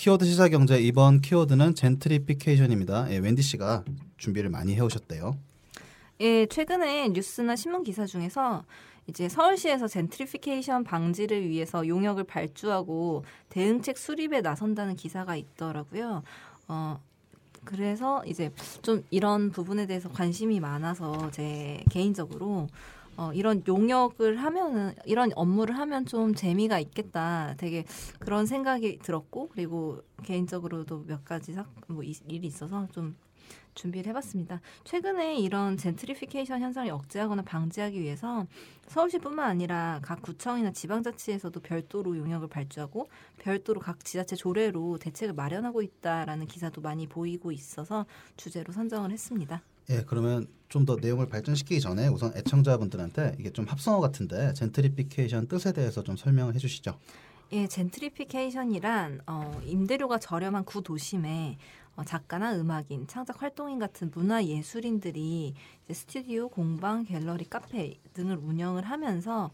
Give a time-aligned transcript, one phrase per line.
[0.00, 3.12] 키워드 시사 경제 이번 키워드는 젠트리피케이션입니다.
[3.12, 3.84] 예, 웬디 씨가
[4.16, 5.36] 준비를 많이 해오셨대요.
[6.20, 8.64] 예, 최근에 뉴스나 신문 기사 중에서
[9.08, 16.22] 이제 서울시에서 젠트리피케이션 방지를 위해서 용역을 발주하고 대응책 수립에 나선다는 기사가 있더라고요.
[16.68, 16.98] 어,
[17.66, 22.68] 그래서 이제 좀 이런 부분에 대해서 관심이 많아서 제 개인적으로
[23.16, 27.54] 어, 이런 용역을 하면은 이런 업무를 하면 좀 재미가 있겠다.
[27.58, 27.84] 되게
[28.18, 33.16] 그런 생각이 들었고 그리고 개인적으로도 몇 가지 사, 뭐 일이 있어서 좀
[33.74, 34.60] 준비를 해봤습니다.
[34.84, 38.46] 최근에 이런 젠트리피케이션 현상을 억제하거나 방지하기 위해서
[38.88, 46.46] 서울시뿐만 아니라 각 구청이나 지방자치에서도 별도로 용역을 발주하고 별도로 각 지자체 조례로 대책을 마련하고 있다라는
[46.46, 49.62] 기사도 많이 보이고 있어서 주제로 선정을 했습니다.
[49.90, 55.72] 예, 그러면 좀 더 내용을 발전시키기 전에 우선 애청자분들한테 이게 좀 합성어 같은데 젠트리피케이션 뜻에
[55.72, 56.96] 대해서 좀 설명을 해주시죠.
[57.52, 61.58] 예, 젠트리피케이션이란 어, 임대료가 저렴한 구도심에
[61.96, 65.54] 어, 작가나 음악인, 창작 활동인 같은 문화 예술인들이
[65.90, 69.50] 스튜디오, 공방, 갤러리, 카페 등을 운영을 하면서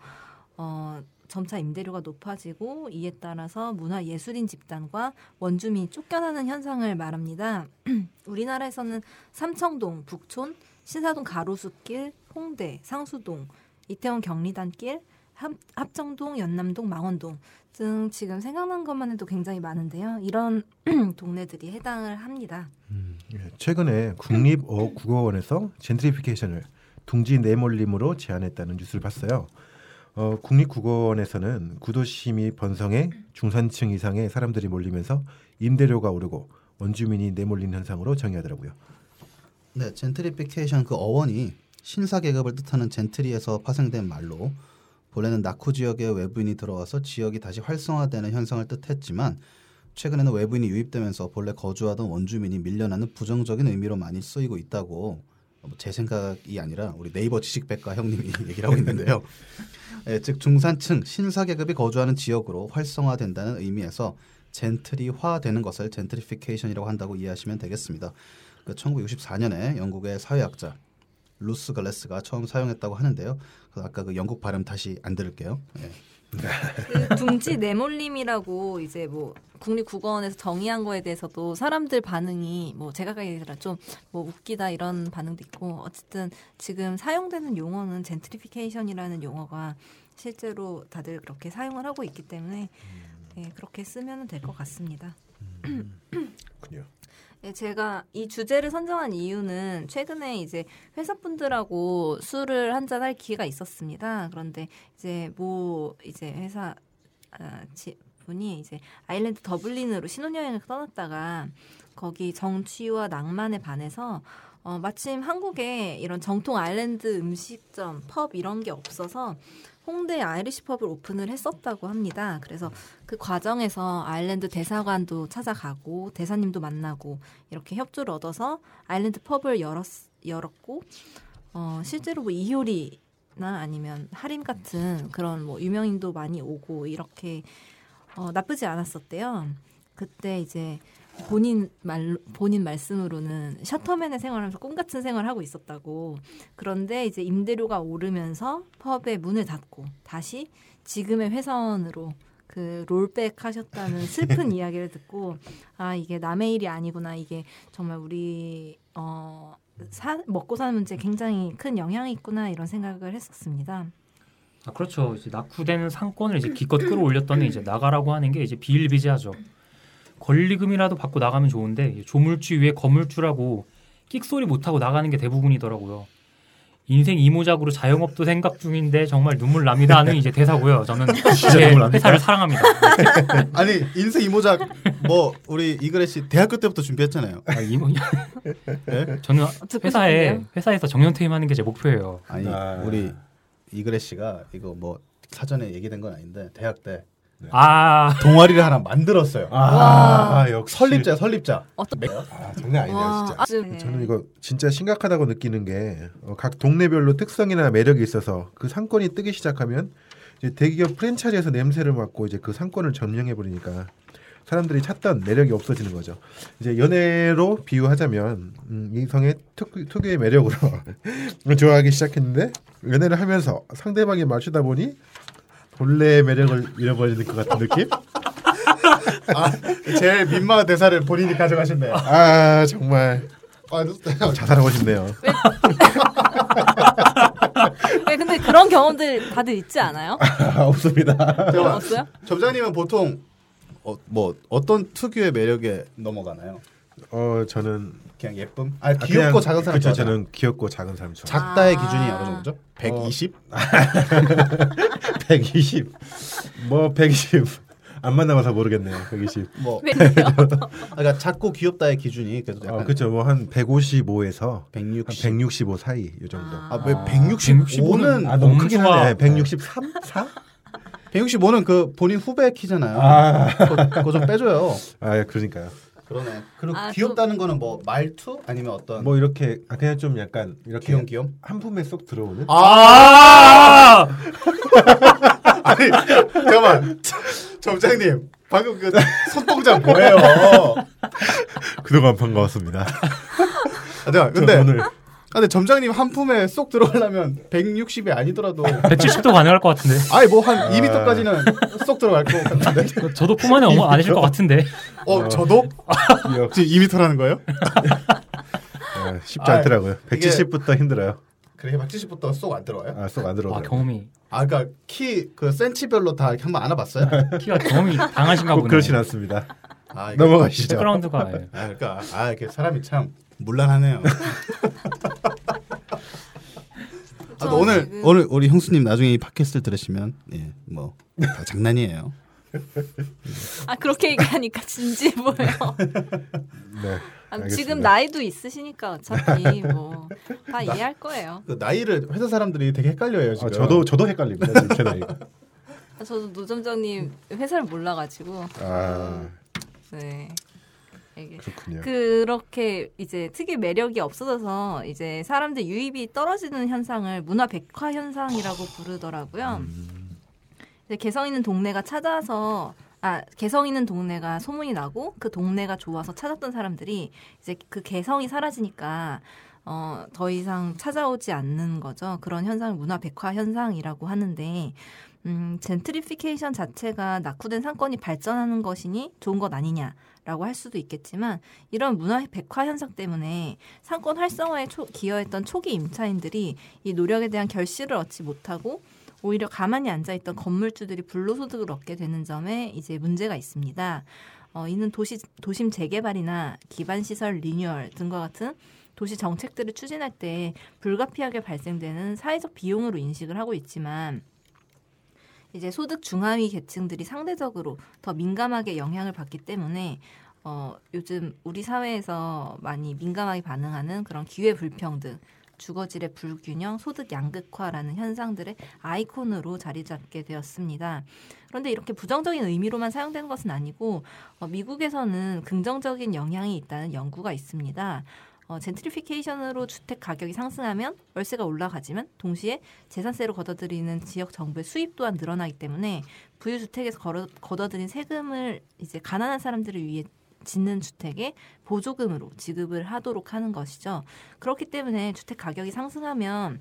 [0.59, 7.67] 어, 점차 임대료가 높아지고 이에 따라서 문화 예술인 집단과 원주민이 쫓겨나는 현상을 말합니다.
[8.27, 10.55] 우리나라에서는 삼청동, 북촌,
[10.85, 13.49] 신사동 가로수길, 홍대, 상수동,
[13.89, 15.01] 이태원 경리단길,
[15.75, 17.39] 합정동, 연남동, 망원동
[17.73, 20.21] 등 지금 생각난 것만 해도 굉장히 많은데요.
[20.23, 20.63] 이런
[21.17, 22.69] 동네들이 해당을 합니다.
[22.91, 23.51] 음, 예.
[23.59, 26.63] 최근에 국립어국어원에서 젠트리피케이션을
[27.05, 29.47] 둥지 내몰림으로 제안했다는 뉴스를 봤어요.
[30.17, 35.23] 어, 국립국어원에서는 구도심이 번성해 중산층 이상의 사람들이 몰리면서
[35.61, 38.73] 임대료가 오르고 원주민이 내몰린 현상으로 정의하더라고요.
[39.75, 44.53] 네, 젠트리피케이션 그 어원이 신사 계급을 뜻하는 젠트리에서 파생된 말로
[45.11, 49.39] 본래는 나쿠 지역에 외부인이 들어와서 지역이 다시 활성화되는 현상을 뜻했지만
[49.95, 55.23] 최근에는 외부인이 유입되면서 본래 거주하던 원주민이 밀려나는 부정적인 의미로 많이 쓰이고 있다고 뭐
[55.79, 59.23] 제 생각이 아니라 우리 네이버 지식백과 형님이 얘기를 하고 있는데요.
[60.09, 64.17] 예, 즉 중산층 신사 계급이 거주하는 지역으로 활성화된다는 의미에서
[64.53, 68.13] 젠트리화되는 것을 젠트리피케이션이라고 한다고 이해하시면 되겠습니다.
[68.65, 70.77] 그 1964년에 영국의 사회학자
[71.39, 73.39] 루스 글래스가 처음 사용했다고 하는데요.
[73.73, 75.61] 그 아까 그 영국 발음 다시 안 들을게요.
[75.81, 75.91] 예.
[76.31, 83.79] 그 둥지 내몰림이라고 이제 뭐 국립국어원에서 정의한 거에 대해서도 사람들 반응이 뭐 제가 가기라 좀뭐
[84.13, 89.75] 웃기다 이런 반응도 있고 어쨌든 지금 사용되는 용어는 젠트리피케이션이라는 용어가
[90.17, 92.69] 실제로 다들 그렇게 사용을 하고 있기 때문에
[93.35, 95.15] 네, 그렇게 쓰면 될 것 같습니다.
[95.67, 95.99] 음,
[96.61, 96.81] 그요.
[96.83, 96.87] 네,
[97.53, 100.65] 제가 이 주제를 선정한 이유는 최근에 이제
[100.97, 104.29] 회사분들하고 술을 한잔 할 기회가 있었습니다.
[104.31, 106.75] 그런데 이제 뭐 이제 회사
[107.33, 111.49] 아, 지, 분이 이제 아일랜드 더블린으로 신혼여행을 떠났다가
[111.95, 114.23] 거기 정취와 낭만에 반해서
[114.67, 119.37] 어, 마침 한국에 이런 정통 아일랜드 음식점, 펍 이런 게 없어서
[119.87, 122.41] 홍대 아이리시 펍을 오픈을 했었다고 합니다.
[122.43, 122.73] 그래서
[123.07, 129.87] 그 과정에서 아일랜드 대사관도 찾아가고 대사님도 만나고 이렇게 협조를 얻어서 아일랜드 펍을 열었,
[130.27, 130.83] 열었고
[131.53, 133.01] 어, 실제로 뭐 이효리
[133.37, 137.45] 나 아니면 하림 같은 그런 뭐 유명인도 많이 오고 이렇게
[138.17, 139.47] 어, 나쁘지 않았었대요.
[139.95, 140.81] 그때 이제
[141.29, 146.19] 본인 말 본인 말씀으로는 셔터맨의 생활하면서 꿈 같은 생활을 하고 있었다고.
[146.55, 150.49] 그런데 이제 임대료가 오르면서 펍의 문을 닫고 다시
[150.85, 152.13] 지금의 회사원으로
[152.47, 155.37] 그 롤백 하셨다는 슬픈 이야기를 듣고
[155.77, 159.57] 아 이게 남의 일이 아니구나 이게 정말 우리 어
[159.91, 163.87] 사, 먹고 사는 문제에 굉장히 큰 영향이 있구나 이런 생각을 했었습니다.
[164.65, 165.15] 아, 그렇죠.
[165.15, 169.33] 이제 낙후되는 상권을 이제 기껏 끌어올렸더니 이제 나가라고 하는 게 이제 비일비재하죠.
[170.21, 173.67] 권리금이라도 받고 나가면 좋은데 조물주 위에 거물주라고
[174.09, 176.07] 끽소리 못하고 나가는 게 대부분이더라고요.
[176.89, 180.85] 인생 이모작으로 자영업도 생각 중인데 정말 눈물 납니다 하는 이제 대사고요.
[180.85, 181.07] 저는
[181.53, 182.63] 제 회사를 사랑합니다.
[183.55, 184.61] 아니 인생 이모작
[185.05, 187.43] 뭐 우리 이그레 씨 대학교 때부터 준비했잖아요.
[187.47, 189.07] 아, 이모 네?
[189.23, 189.47] 저는
[189.83, 192.21] 회사에 회사에서 정년퇴임하는 게 제 목표예요.
[192.29, 192.81] 아니 아...
[192.85, 193.11] 우리
[193.73, 197.03] 이그레 씨가 이거 뭐 사전에 얘기된 건 아닌데 대학 때
[197.39, 197.49] 네.
[197.53, 199.49] 아 동아리를 하나 만들었어요.
[199.51, 201.65] 아, 아 역시 설립자 설립자.
[201.77, 203.43] 어떤 아, 장난 아니네요 진짜.
[203.43, 203.79] 아, 네.
[203.79, 209.91] 저는 이거 진짜 심각하다고 느끼는 게각 어, 동네별로 특성이나 매력이 있어서 그 상권이 뜨기 시작하면
[210.39, 213.87] 이제 대기업 프랜차이즈에서 냄새를 맡고 이제 그 상권을 점령해 버리니까
[214.47, 216.17] 사람들이 찾던 매력이 없어지는 거죠.
[216.61, 220.57] 이제 연애로 비유하자면 음, 이성의 특, 특유의 매력으로
[221.59, 222.53] 좋아하기 시작했는데
[222.89, 224.97] 연애를 하면서 상대방이 맞추다 보니
[225.79, 227.89] 본래의 매력을 잃어버리는 것 같은 느낌?
[229.35, 229.51] 아,
[229.99, 231.95] 제일 민망한 대사를 본인이 가져가셨네요.
[231.95, 233.29] 아 정말
[233.71, 233.85] 아,
[234.33, 235.07] 자살하고 싶네요.
[238.07, 240.17] 왜 근데 그런 경험들 다들 있지 않아요?
[240.21, 241.17] 아, 없습니다.
[241.17, 241.75] 잠깐만.
[241.75, 242.07] 없어요?
[242.27, 243.21] 점장님은 보통
[243.83, 246.61] 어, 뭐 어떤 특유의 매력에 넘어가나요?
[247.11, 248.75] 어 저는 그냥 예쁨?
[248.81, 249.95] 아 귀엽고 그냥- 작은 사람 좋아하잖아요.
[250.15, 251.25] 저는 귀엽고 작은 사람 좋아.
[251.27, 251.81] 작다의 아.
[251.83, 252.59] 기준이 어느 정도죠?
[252.77, 253.35] 120?
[255.29, 255.93] 120.
[256.69, 257.45] 뭐 120.
[258.03, 258.97] 안 만나봐서 모르겠네요.
[259.11, 259.47] 120.
[259.59, 259.81] 뭐?
[260.95, 263.09] 그러니까 작고 귀엽다의 기준이 그래도 약간 어, 그렇죠.
[263.11, 265.25] 뭐 한 155에서 160.
[265.25, 266.57] 한 165 사이 이 정도.
[266.57, 266.69] 아.
[266.71, 269.15] 아, 왜 165는 아 너무 크긴 하네.
[269.15, 269.93] 163?
[270.05, 270.27] 4?
[271.13, 273.01] 165는 그 본인 후배 키잖아요.
[273.01, 274.75] 아, 그거, 그거 좀 빼줘요.
[275.01, 275.69] 아 예, 그러니까요.
[276.07, 276.43] 그러네.
[276.59, 280.87] 그리고 아, 귀엽다는 거는 뭐 말투 아니면 어떤 뭐 이렇게 아, 그냥 좀 약간 이렇게
[280.87, 281.35] 귀염 귀염?
[281.43, 282.47] 한 품에 쏙 들어오는.
[282.49, 284.07] 아!
[285.65, 285.91] 아니
[286.33, 287.01] 잠깐만
[287.61, 288.93] 점장님 방금 그
[289.33, 290.17] 손동작 뭐예요?
[291.83, 292.87] 그동안 반가웠습니다.
[294.07, 294.91] 아, 근데 오늘 아,
[295.33, 299.97] 근데 점장님 한 품에 쏙 들어가려면 160이 아니더라도 170도 가능할 것 같은데.
[300.15, 303.13] 아니 뭐 한 2m까지는 쏙 들어갈 것 같은데.
[303.13, 304.65] 저도 품 안에 어머 아니실 것 같은데.
[305.05, 305.69] 어 저도
[306.39, 307.41] 역- 지금 2m라는 거예요?
[308.97, 309.97] 아, 쉽지 아, 않더라고요.
[310.13, 311.19] 이게- 170부터 힘들어요.
[311.57, 312.95] 그래 170부터 쏙 안 들어와요?
[312.99, 313.69] 아, 쏙안와 들어오더라고요.
[313.69, 317.09] 경험이 아 그러니까 키 그 센치별로 다 이렇게 한번 안아봤어요?
[317.41, 318.71] 키가 경험이 강하신가 꼭 보네.
[318.71, 319.47] 그렇진 않습니다.
[319.89, 320.69] 아, 넘어가시죠.
[320.75, 321.49] 백그라운드가 예.
[321.53, 324.03] 아 그러니까 아 이렇게 사람이 참 문란하네요.
[327.39, 330.95] 아, 오늘 지금- 오늘 우리 형수님 나중에 이 팟캐스트를 들으시면 예 뭐
[331.47, 332.13] 장난이에요.
[333.67, 335.37] 아 그렇게 얘기하니까 진지해 보여요.
[336.83, 336.97] 네.
[337.31, 337.49] 아, 알겠습니다.
[337.57, 340.09] 지금 나이도 있으시니까 어차피 뭐
[340.51, 341.43] 다 이해할 거예요.
[341.47, 343.49] 그 나이를 회사 사람들이 되게 헷갈려요 지금.
[343.49, 344.75] 아, 저도 저도 헷갈립니다.
[344.75, 345.19] 제 나이가.
[345.99, 349.27] 아, 저도 노점장님 회사를 몰라가지고 아,
[349.91, 350.29] 네.
[351.17, 351.81] 이게 그렇군요.
[351.81, 359.57] 그렇게 이제 특유 매력이 없어져서 이제 사람들 유입이 떨어지는 현상을 문화 백화 현상이라고 부르더라고요.
[359.61, 360.19] 음.
[360.87, 366.53] 이제 개성 있는 동네가 찾아서 아 개성 있는 동네가 소문이 나고 그 동네가 좋아서 찾았던
[366.53, 367.11] 사람들이
[367.41, 369.21] 이제 그 개성이 사라지니까
[369.65, 372.19] 어 더 이상 찾아오지 않는 거죠.
[372.21, 374.73] 그런 현상을 문화 백화 현상이라고 하는데
[375.27, 381.41] 음 젠트리피케이션 자체가 낙후된 상권이 발전하는 것이니 좋은 것 아니냐라고 할 수도 있겠지만
[381.73, 387.97] 이런 문화 백화 현상 때문에 상권 활성화에 초, 기여했던 초기 임차인들이 이 노력에 대한 결실을
[387.97, 388.83] 얻지 못하고
[389.21, 394.05] 오히려 가만히 앉아있던 건물주들이 불로소득을 얻게 되는 점에 이제 문제가 있습니다.
[394.53, 398.55] 어, 이는 도시 도심 재개발이나 기반 시설 리뉴얼 등과 같은
[398.95, 404.23] 도시 정책들을 추진할 때 불가피하게 발생되는 사회적 비용으로 인식을 하고 있지만
[405.53, 410.01] 이제 소득 중하위 계층들이 상대적으로 더 민감하게 영향을 받기 때문에
[410.45, 415.19] 어, 요즘 우리 사회에서 많이 민감하게 반응하는 그런 기회 불평등,
[415.59, 421.05] 주거질의 불균형, 소득 양극화라는 현상들의 아이콘으로 자리 잡게 되었습니다.
[421.49, 424.05] 그런데 이렇게 부정적인 의미로만 사용되는 것은 아니고
[424.39, 428.05] 어, 미국에서는 긍정적인 영향이 있다는 연구가 있습니다.
[428.49, 435.55] 어, 젠트리피케이션으로 주택 가격이 상승하면 월세가 올라가지만 동시에 재산세로 걷어들이는 지역 정부의 수입 또한 늘어나기
[435.55, 436.03] 때문에
[436.39, 440.05] 부유 주택에서 걸어, 걷어들인 세금을 이제 가난한 사람들을 위해
[440.45, 441.35] 짓는 주택에
[441.65, 444.05] 보조금으로 지급을 하도록 하는 것이죠.
[444.39, 446.61] 그렇기 때문에 주택 가격이 상승하면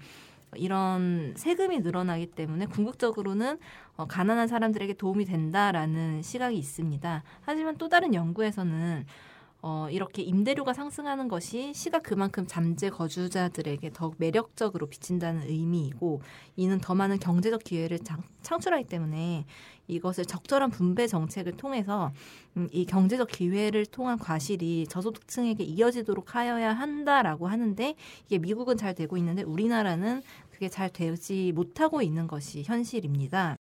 [0.55, 3.59] 이런 세금이 늘어나기 때문에 궁극적으로는
[3.97, 7.23] 어, 가난한 사람들에게 도움이 된다라는 시각이 있습니다.
[7.41, 9.05] 하지만 또 다른 연구에서는
[9.67, 16.21] 어, 이렇게 임대료가 상승하는 것이 시가 그만큼 잠재 거주자들에게 더욱 매력적으로 비친다는 의미이고
[16.55, 19.47] 이는 더 많은 경제적 기회를 장, 창출하기 때문에
[19.87, 22.11] 이것을 적절한 분배 정책을 통해서
[22.57, 27.95] 음, 이 경제적 기회를 통한 과실이 저소득층에게 이어지도록 하여야 한다라고 하는데
[28.27, 33.55] 이게 미국은 잘 되고 있는데 우리나라는 그게 잘 되지 못하고 있는 것이 현실입니다.